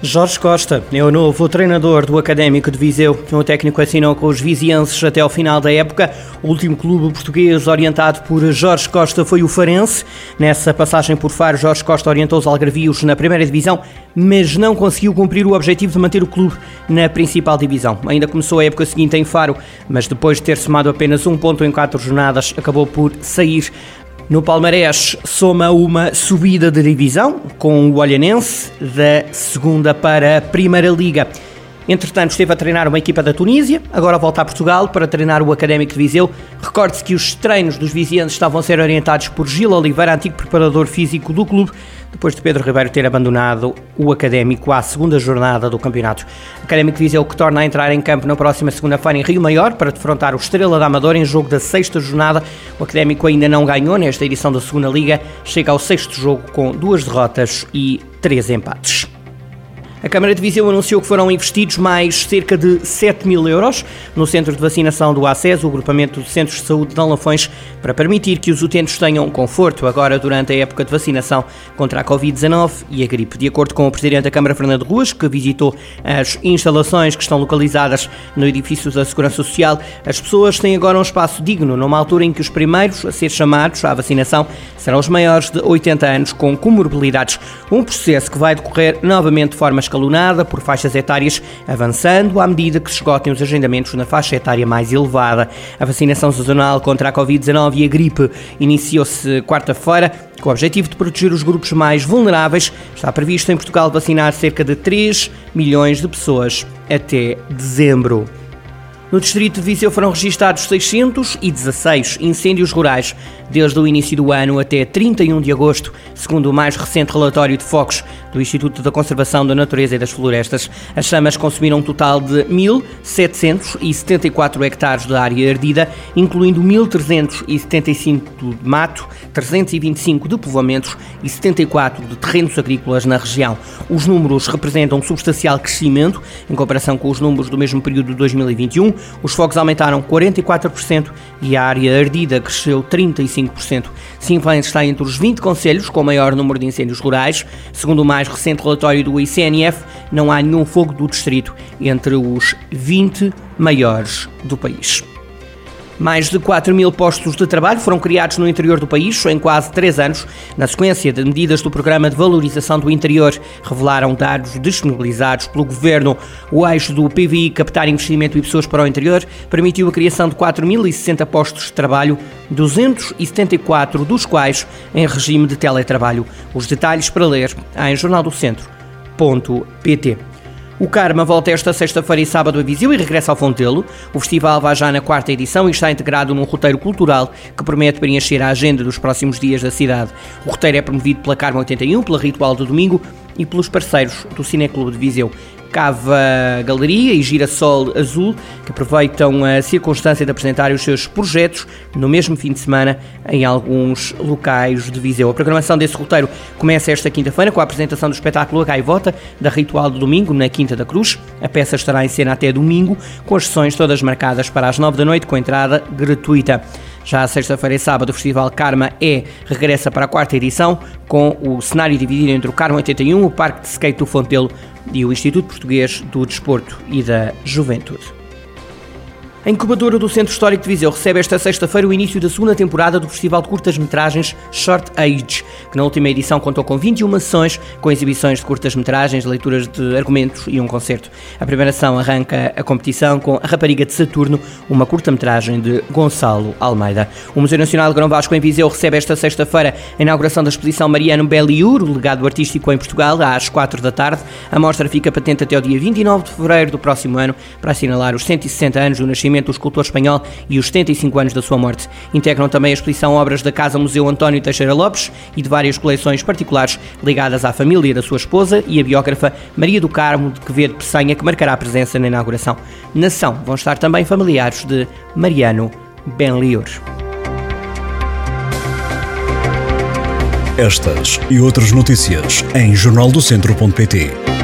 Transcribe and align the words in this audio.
Jorge 0.00 0.38
Costa 0.38 0.84
é 0.92 1.02
o 1.02 1.10
novo 1.10 1.48
treinador 1.48 2.06
do 2.06 2.18
Académico 2.18 2.70
de 2.70 2.78
Viseu. 2.78 3.18
O 3.32 3.42
técnico 3.42 3.82
assinou 3.82 4.14
com 4.14 4.26
os 4.26 4.40
vizienses 4.40 5.02
até 5.02 5.20
ao 5.20 5.28
final 5.28 5.60
da 5.60 5.72
época. 5.72 6.12
O 6.40 6.46
último 6.46 6.76
clube 6.76 7.12
português 7.12 7.66
orientado 7.66 8.22
por 8.22 8.40
Jorge 8.52 8.88
Costa 8.88 9.24
foi 9.24 9.42
o 9.42 9.48
Farense. 9.48 10.04
Nessa 10.38 10.72
passagem 10.72 11.16
por 11.16 11.30
Faro, 11.32 11.56
Jorge 11.56 11.82
Costa 11.82 12.08
orientou 12.08 12.38
os 12.38 12.46
algarvios 12.46 13.02
na 13.02 13.16
primeira 13.16 13.44
divisão, 13.44 13.80
mas 14.14 14.56
não 14.56 14.72
conseguiu 14.76 15.12
cumprir 15.12 15.44
o 15.44 15.52
objetivo 15.52 15.94
de 15.94 15.98
manter 15.98 16.22
o 16.22 16.28
clube 16.28 16.54
na 16.88 17.08
principal 17.08 17.58
divisão. 17.58 17.98
Ainda 18.06 18.28
começou 18.28 18.60
a 18.60 18.64
época 18.64 18.86
seguinte 18.86 19.16
em 19.16 19.24
Faro, 19.24 19.56
mas 19.88 20.06
depois 20.06 20.38
de 20.38 20.44
ter 20.44 20.58
somado 20.58 20.88
apenas 20.88 21.26
um 21.26 21.36
ponto 21.36 21.64
em 21.64 21.72
quatro 21.72 21.98
jornadas, 21.98 22.54
acabou 22.56 22.86
por 22.86 23.12
sair 23.20 23.72
no 24.28 24.42
Palmarés 24.42 25.16
soma 25.24 25.70
uma 25.70 26.12
subida 26.12 26.70
de 26.70 26.82
divisão 26.82 27.40
com 27.58 27.90
o 27.90 27.96
Olhanense 27.96 28.70
da 28.78 29.32
segunda 29.32 29.94
para 29.94 30.38
a 30.38 30.40
Primeira 30.42 30.90
Liga. 30.90 31.26
Entretanto, 31.88 32.32
esteve 32.32 32.52
a 32.52 32.56
treinar 32.56 32.86
uma 32.86 32.98
equipa 32.98 33.22
da 33.22 33.32
Tunísia, 33.32 33.80
agora 33.90 34.18
volta 34.18 34.42
a 34.42 34.44
Portugal 34.44 34.88
para 34.88 35.06
treinar 35.06 35.42
o 35.42 35.50
Académico 35.50 35.92
de 35.92 35.98
Viseu. 35.98 36.30
Recorde-se 36.60 37.02
que 37.02 37.14
os 37.14 37.34
treinos 37.34 37.78
dos 37.78 37.90
vizianos 37.90 38.34
estavam 38.34 38.60
a 38.60 38.62
ser 38.62 38.78
orientados 38.78 39.28
por 39.28 39.48
Gil 39.48 39.72
Oliveira, 39.72 40.14
antigo 40.14 40.36
preparador 40.36 40.86
físico 40.86 41.32
do 41.32 41.46
clube, 41.46 41.72
depois 42.18 42.34
de 42.34 42.42
Pedro 42.42 42.64
Ribeiro 42.64 42.90
ter 42.90 43.06
abandonado 43.06 43.76
o 43.96 44.10
Académico 44.10 44.72
à 44.72 44.82
segunda 44.82 45.20
jornada 45.20 45.70
do 45.70 45.78
campeonato. 45.78 46.26
O 46.60 46.64
Académico 46.64 46.98
Viseu 46.98 47.24
que 47.24 47.36
torna 47.36 47.60
a 47.60 47.64
entrar 47.64 47.92
em 47.92 48.00
campo 48.00 48.26
na 48.26 48.34
próxima 48.34 48.72
segunda-feira 48.72 49.18
em 49.18 49.22
Rio 49.22 49.40
Maior 49.40 49.74
para 49.74 49.92
defrontar 49.92 50.34
o 50.34 50.36
Estrela 50.36 50.80
da 50.80 50.86
Amadora 50.86 51.16
em 51.16 51.24
jogo 51.24 51.48
da 51.48 51.60
sexta 51.60 52.00
jornada. 52.00 52.42
O 52.76 52.82
Académico 52.82 53.28
ainda 53.28 53.48
não 53.48 53.64
ganhou 53.64 53.96
nesta 53.96 54.24
edição 54.24 54.50
da 54.50 54.60
segunda 54.60 54.88
Liga, 54.88 55.20
chega 55.44 55.70
ao 55.70 55.78
sexto 55.78 56.12
jogo 56.14 56.42
com 56.50 56.72
duas 56.72 57.04
derrotas 57.04 57.64
e 57.72 58.00
três 58.20 58.50
empates. 58.50 59.17
A 60.00 60.08
Câmara 60.08 60.32
de 60.32 60.40
Viseu 60.40 60.68
anunciou 60.70 61.00
que 61.00 61.08
foram 61.08 61.28
investidos 61.28 61.76
mais 61.76 62.22
cerca 62.22 62.56
de 62.56 62.86
7 62.86 63.26
mil 63.26 63.48
euros 63.48 63.84
no 64.14 64.28
centro 64.28 64.54
de 64.54 64.60
vacinação 64.60 65.12
do 65.12 65.26
ACES, 65.26 65.64
o 65.64 65.66
agrupamento 65.66 66.20
de 66.20 66.30
centros 66.30 66.60
de 66.60 66.66
saúde 66.68 66.94
de 66.94 67.00
Lafões, 67.00 67.50
para 67.82 67.92
permitir 67.92 68.38
que 68.38 68.52
os 68.52 68.62
utentes 68.62 68.96
tenham 68.96 69.28
conforto 69.28 69.88
agora 69.88 70.16
durante 70.16 70.52
a 70.52 70.56
época 70.56 70.84
de 70.84 70.90
vacinação 70.92 71.44
contra 71.76 72.00
a 72.00 72.04
Covid-19 72.04 72.70
e 72.88 73.02
a 73.02 73.08
gripe. 73.08 73.36
De 73.36 73.48
acordo 73.48 73.74
com 73.74 73.88
o 73.88 73.90
Presidente 73.90 74.22
da 74.22 74.30
Câmara, 74.30 74.54
Fernando 74.54 74.84
Ruas, 74.84 75.12
que 75.12 75.28
visitou 75.28 75.74
as 76.04 76.38
instalações 76.44 77.16
que 77.16 77.22
estão 77.22 77.38
localizadas 77.38 78.08
no 78.36 78.46
edifício 78.46 78.92
da 78.92 79.04
Segurança 79.04 79.34
Social, 79.36 79.80
as 80.06 80.20
pessoas 80.20 80.60
têm 80.60 80.76
agora 80.76 80.96
um 80.96 81.02
espaço 81.02 81.42
digno, 81.42 81.76
numa 81.76 81.98
altura 81.98 82.24
em 82.24 82.32
que 82.32 82.40
os 82.40 82.48
primeiros 82.48 83.04
a 83.04 83.10
ser 83.10 83.30
chamados 83.30 83.84
à 83.84 83.94
vacinação 83.94 84.46
serão 84.76 85.00
os 85.00 85.08
maiores 85.08 85.50
de 85.50 85.60
80 85.60 86.06
anos 86.06 86.32
com 86.32 86.56
comorbilidades. 86.56 87.40
Um 87.68 87.82
processo 87.82 88.30
que 88.30 88.38
vai 88.38 88.54
decorrer 88.54 89.00
novamente 89.02 89.50
de 89.50 89.56
forma 89.56 89.80
escalonada 89.88 90.44
por 90.44 90.60
faixas 90.60 90.94
etárias, 90.94 91.42
avançando 91.66 92.40
à 92.40 92.46
medida 92.46 92.78
que 92.78 92.90
se 92.90 92.96
esgotem 92.96 93.32
os 93.32 93.40
agendamentos 93.42 93.94
na 93.94 94.04
faixa 94.04 94.36
etária 94.36 94.66
mais 94.66 94.92
elevada. 94.92 95.48
A 95.80 95.84
vacinação 95.84 96.30
sazonal 96.30 96.80
contra 96.80 97.08
a 97.08 97.12
Covid-19 97.12 97.76
e 97.76 97.84
a 97.84 97.88
gripe 97.88 98.30
iniciou-se 98.60 99.42
quarta-feira 99.42 100.12
com 100.40 100.50
o 100.50 100.52
objetivo 100.52 100.88
de 100.88 100.96
proteger 100.96 101.32
os 101.32 101.42
grupos 101.42 101.72
mais 101.72 102.04
vulneráveis. 102.04 102.72
Está 102.94 103.10
previsto 103.10 103.50
em 103.50 103.56
Portugal 103.56 103.90
vacinar 103.90 104.32
cerca 104.32 104.62
de 104.62 104.76
3 104.76 105.30
milhões 105.54 106.00
de 106.00 106.06
pessoas 106.06 106.66
até 106.88 107.36
dezembro. 107.50 108.26
No 109.10 109.18
distrito 109.18 109.54
de 109.54 109.62
Viseu 109.62 109.90
foram 109.90 110.10
registados 110.10 110.64
616 110.64 112.18
incêndios 112.20 112.72
rurais 112.72 113.16
desde 113.50 113.78
o 113.78 113.86
início 113.86 114.14
do 114.14 114.30
ano 114.30 114.58
até 114.58 114.84
31 114.84 115.40
de 115.40 115.50
agosto, 115.50 115.94
segundo 116.14 116.50
o 116.50 116.52
mais 116.52 116.76
recente 116.76 117.14
relatório 117.14 117.56
de 117.56 117.64
focos 117.64 118.04
do 118.30 118.38
Instituto 118.38 118.82
da 118.82 118.90
Conservação 118.90 119.46
da 119.46 119.54
Natureza 119.54 119.94
e 119.94 119.98
das 119.98 120.10
Florestas. 120.10 120.70
As 120.94 121.06
chamas 121.06 121.38
consumiram 121.38 121.78
um 121.78 121.82
total 121.82 122.20
de 122.20 122.44
1.774 122.44 124.62
hectares 124.62 125.06
de 125.06 125.14
área 125.14 125.48
ardida, 125.48 125.88
incluindo 126.14 126.62
1.375 126.62 128.20
de 128.36 128.58
mato, 128.68 129.08
325 129.32 130.28
de 130.28 130.36
povoamentos 130.36 130.94
e 131.22 131.30
74 131.30 132.04
de 132.04 132.16
terrenos 132.16 132.58
agrícolas 132.58 133.06
na 133.06 133.16
região. 133.16 133.56
Os 133.88 134.06
números 134.06 134.48
representam 134.48 134.98
um 134.98 135.02
substancial 135.02 135.58
crescimento 135.58 136.20
em 136.50 136.54
comparação 136.54 136.98
com 136.98 137.08
os 137.08 137.20
números 137.20 137.48
do 137.48 137.56
mesmo 137.56 137.80
período 137.80 138.08
de 138.08 138.14
2021 138.16 138.97
os 139.22 139.34
fogos 139.34 139.56
aumentaram 139.56 140.02
44% 140.02 141.10
e 141.40 141.56
a 141.56 141.62
área 141.62 141.98
ardida 141.98 142.40
cresceu 142.40 142.82
35%. 142.82 143.86
Sinfãs 144.18 144.66
está 144.66 144.84
entre 144.84 145.02
os 145.02 145.16
20 145.16 145.40
conselhos 145.40 145.88
com 145.88 146.02
maior 146.02 146.34
número 146.34 146.58
de 146.58 146.66
incêndios 146.66 147.00
rurais. 147.00 147.46
Segundo 147.72 148.00
o 148.00 148.04
mais 148.04 148.28
recente 148.28 148.62
relatório 148.62 149.04
do 149.04 149.20
ICNF, 149.20 149.84
não 150.10 150.30
há 150.32 150.42
nenhum 150.42 150.64
fogo 150.64 150.92
do 150.92 151.06
distrito 151.06 151.54
entre 151.80 152.14
os 152.14 152.54
20 152.70 153.32
maiores 153.58 154.28
do 154.44 154.56
país. 154.56 155.02
Mais 155.98 156.30
de 156.30 156.38
4 156.38 156.72
mil 156.72 156.92
postos 156.92 157.34
de 157.34 157.44
trabalho 157.46 157.80
foram 157.80 157.98
criados 157.98 158.38
no 158.38 158.48
interior 158.48 158.78
do 158.78 158.86
país 158.86 159.26
em 159.26 159.36
quase 159.38 159.72
três 159.72 159.98
anos, 159.98 160.24
na 160.56 160.68
sequência 160.68 161.12
de 161.12 161.24
medidas 161.24 161.60
do 161.60 161.70
Programa 161.70 162.08
de 162.08 162.14
Valorização 162.14 162.78
do 162.78 162.88
Interior, 162.88 163.34
revelaram 163.64 164.14
dados 164.14 164.60
disponibilizados 164.60 165.48
pelo 165.48 165.64
Governo. 165.64 166.16
O 166.52 166.64
eixo 166.66 166.92
do 166.92 167.08
PVI 167.08 167.50
Captar 167.50 167.88
Investimento 167.88 168.38
e 168.38 168.42
Pessoas 168.42 168.64
para 168.64 168.84
o 168.84 168.86
Interior 168.86 169.26
permitiu 169.50 169.88
a 169.88 169.92
criação 169.92 170.28
de 170.28 170.36
4.060 170.36 171.26
postos 171.26 171.64
de 171.64 171.72
trabalho, 171.72 172.16
274 172.50 174.04
dos 174.04 174.24
quais 174.24 174.64
em 174.94 175.04
regime 175.06 175.48
de 175.48 175.56
teletrabalho. 175.56 176.24
Os 176.54 176.68
detalhes 176.68 177.10
para 177.10 177.26
ler 177.26 177.52
em 177.76 177.96
jornaldocentro.pt. 177.96 180.18
O 180.80 180.88
Karma 180.88 181.24
volta 181.24 181.50
esta 181.50 181.72
sexta-feira 181.72 182.22
e 182.22 182.26
sábado 182.26 182.60
a 182.60 182.62
Viseu 182.62 182.94
e 182.94 182.96
regressa 182.96 183.32
ao 183.32 183.36
Fontelo. 183.36 183.84
O 184.14 184.20
festival 184.20 184.60
vai 184.60 184.76
já 184.76 184.92
na 184.92 185.00
quarta 185.00 185.32
edição 185.32 185.66
e 185.66 185.72
está 185.72 185.90
integrado 185.90 186.32
num 186.36 186.44
roteiro 186.44 186.78
cultural 186.78 187.32
que 187.56 187.64
promete 187.64 187.98
preencher 187.98 188.40
a 188.40 188.50
agenda 188.50 188.84
dos 188.84 188.96
próximos 188.96 189.40
dias 189.40 189.60
da 189.60 189.72
cidade. 189.72 190.12
O 190.46 190.50
roteiro 190.50 190.78
é 190.78 190.82
promovido 190.82 191.20
pela 191.20 191.34
Karma 191.34 191.58
81, 191.58 192.00
pela 192.04 192.16
Ritual 192.16 192.54
do 192.54 192.64
Domingo 192.64 193.02
e 193.36 193.44
pelos 193.44 193.68
parceiros 193.68 194.24
do 194.36 194.44
Cineclube 194.44 194.92
de 194.92 194.98
Viseu. 194.98 195.32
Cava 195.70 196.16
Galeria 196.64 197.12
e 197.12 197.22
Girassol 197.22 197.96
Azul, 197.96 198.34
que 198.64 198.70
aproveitam 198.70 199.44
a 199.44 199.62
circunstância 199.62 200.24
de 200.24 200.30
apresentarem 200.30 200.74
os 200.74 200.82
seus 200.82 201.06
projetos 201.06 201.66
no 201.94 202.08
mesmo 202.08 202.36
fim 202.36 202.52
de 202.52 202.58
semana 202.58 202.98
em 203.28 203.44
alguns 203.44 204.14
locais 204.18 204.90
de 204.90 205.00
Viseu. 205.00 205.30
A 205.30 205.34
programação 205.34 205.76
desse 205.76 205.96
roteiro 205.96 206.28
começa 206.58 206.90
esta 206.90 207.10
quinta-feira 207.10 207.52
com 207.52 207.60
a 207.60 207.62
apresentação 207.62 208.08
do 208.08 208.14
espetáculo 208.14 208.62
A 208.62 208.64
Gaivota, 208.64 209.14
da 209.40 209.50
Ritual 209.50 209.90
do 209.90 209.98
Domingo, 209.98 210.32
na 210.32 210.48
Quinta 210.48 210.74
da 210.74 210.84
Cruz. 210.84 211.18
A 211.40 211.48
peça 211.48 211.76
estará 211.76 212.04
em 212.04 212.08
cena 212.08 212.32
até 212.32 212.52
domingo, 212.52 212.96
com 213.26 213.36
as 213.36 213.46
sessões 213.46 213.74
todas 213.74 214.02
marcadas 214.02 214.50
para 214.50 214.68
as 214.68 214.78
nove 214.78 214.96
da 214.96 215.04
noite, 215.04 215.26
com 215.26 215.36
entrada 215.36 215.82
gratuita. 215.92 216.62
Já 217.04 217.26
sexta-feira 217.26 217.74
e 217.74 217.78
sábado, 217.78 218.10
o 218.10 218.12
Festival 218.12 218.50
Karma 218.50 218.90
E 219.00 219.24
regressa 219.46 219.90
para 219.90 220.04
a 220.04 220.08
quarta 220.08 220.36
edição, 220.36 220.78
com 221.06 221.38
o 221.40 221.60
cenário 221.62 221.96
dividido 221.96 222.32
entre 222.32 222.50
o 222.50 222.52
Karma 222.52 222.76
81, 222.76 223.24
o 223.24 223.30
Parque 223.30 223.62
de 223.62 223.68
Skate 223.68 223.98
do 223.98 224.04
Fontelo 224.04 224.50
e 224.92 225.04
o 225.04 225.12
Instituto 225.12 225.48
Português 225.48 226.00
do 226.12 226.24
Desporto 226.24 226.78
e 226.90 227.02
da 227.02 227.32
Juventude. 227.44 228.17
A 229.46 229.50
incubadora 229.50 230.00
do 230.00 230.08
Centro 230.08 230.32
Histórico 230.32 230.64
de 230.64 230.68
Viseu 230.68 230.90
recebe 230.90 231.20
esta 231.20 231.38
sexta-feira 231.38 231.86
o 231.86 231.92
início 231.92 232.20
da 232.20 232.28
segunda 232.28 232.56
temporada 232.56 232.98
do 232.98 233.08
Festival 233.08 233.40
de 233.40 233.48
Curtas-Metragens 233.48 234.34
Short 234.50 234.90
Age, 234.96 235.44
que 235.70 235.76
na 235.76 235.84
última 235.84 236.08
edição 236.08 236.40
contou 236.40 236.64
com 236.64 236.76
21 236.76 237.08
sessões, 237.20 237.60
com 237.80 237.90
exibições 237.90 238.40
de 238.40 238.44
curtas-metragens, 238.44 239.24
leituras 239.24 239.68
de 239.68 239.96
argumentos 239.96 240.42
e 240.48 240.60
um 240.60 240.66
concerto. 240.66 241.08
A 241.38 241.46
primeira 241.46 241.70
ação 241.70 241.96
arranca 241.96 242.52
a 242.56 242.62
competição 242.64 243.20
com 243.20 243.36
A 243.40 243.46
Rapariga 243.46 243.86
de 243.86 243.92
Saturno, 243.92 244.40
uma 244.68 244.84
curta-metragem 244.84 245.60
de 245.60 245.84
Gonçalo 245.88 246.52
Almeida. 246.58 247.08
O 247.32 247.40
Museu 247.40 247.58
Nacional 247.58 247.90
de 247.90 247.94
Grão 247.94 248.08
Vasco 248.08 248.34
em 248.34 248.40
Viseu 248.40 248.66
recebe 248.66 248.96
esta 248.96 249.14
sexta-feira 249.14 249.72
a 249.96 250.02
inauguração 250.02 250.42
da 250.42 250.48
exposição 250.48 250.88
Mariano 250.88 251.24
Belliur, 251.24 251.84
o 251.84 251.92
legado 251.92 252.26
artístico 252.26 252.72
em 252.72 252.76
Portugal, 252.76 253.16
às 253.22 253.48
4 253.48 253.80
da 253.80 253.92
tarde. 253.92 254.20
A 254.50 254.58
mostra 254.58 254.88
fica 254.88 255.12
patente 255.12 255.44
até 255.44 255.56
o 255.56 255.60
dia 255.60 255.78
29 255.78 256.24
de 256.24 256.30
fevereiro 256.32 256.72
do 256.72 256.78
próximo 256.78 257.18
ano, 257.18 257.36
para 257.60 257.70
assinalar 257.70 258.16
os 258.16 258.24
160 258.24 258.80
anos 258.80 258.98
do 258.98 259.06
nascimento 259.06 259.27
do 259.28 259.50
escultor 259.50 259.84
espanhol 259.84 260.22
e 260.48 260.58
os 260.58 260.66
75 260.66 261.18
anos 261.18 261.32
da 261.32 261.42
sua 261.42 261.58
morte. 261.58 261.88
Integram 262.12 262.48
também 262.48 262.70
a 262.70 262.74
exposição 262.74 263.14
obras 263.14 263.42
da 263.42 263.52
Casa 263.52 263.78
Museu 263.78 264.08
António 264.08 264.40
Teixeira 264.40 264.72
Lopes 264.72 265.12
e 265.36 265.42
de 265.42 265.48
várias 265.48 265.76
coleções 265.78 266.22
particulares 266.22 266.78
ligadas 267.02 267.44
à 267.44 267.52
família 267.52 267.94
da 267.94 268.02
sua 268.02 268.16
esposa 268.16 268.64
e 268.66 268.80
a 268.80 268.84
biógrafa 268.84 269.32
Maria 269.56 269.80
do 269.80 269.88
Carmo 269.88 270.30
de 270.30 270.40
Quevedo 270.40 270.74
Peçanha, 270.74 271.14
que 271.14 271.24
marcará 271.24 271.52
a 271.52 271.56
presença 271.56 271.98
na 271.98 272.06
inauguração. 272.06 272.56
Na 272.94 273.08
ação 273.08 273.38
vão 273.44 273.54
estar 273.54 273.78
também 273.78 274.04
familiares 274.04 274.64
de 274.64 274.86
Mariano 275.14 275.70
Benliur. 276.16 276.66
Estas 280.56 281.20
e 281.30 281.38
outras 281.38 281.70
notícias 281.70 282.44
em 282.54 282.74
jornaldocentro.pt 282.74 284.37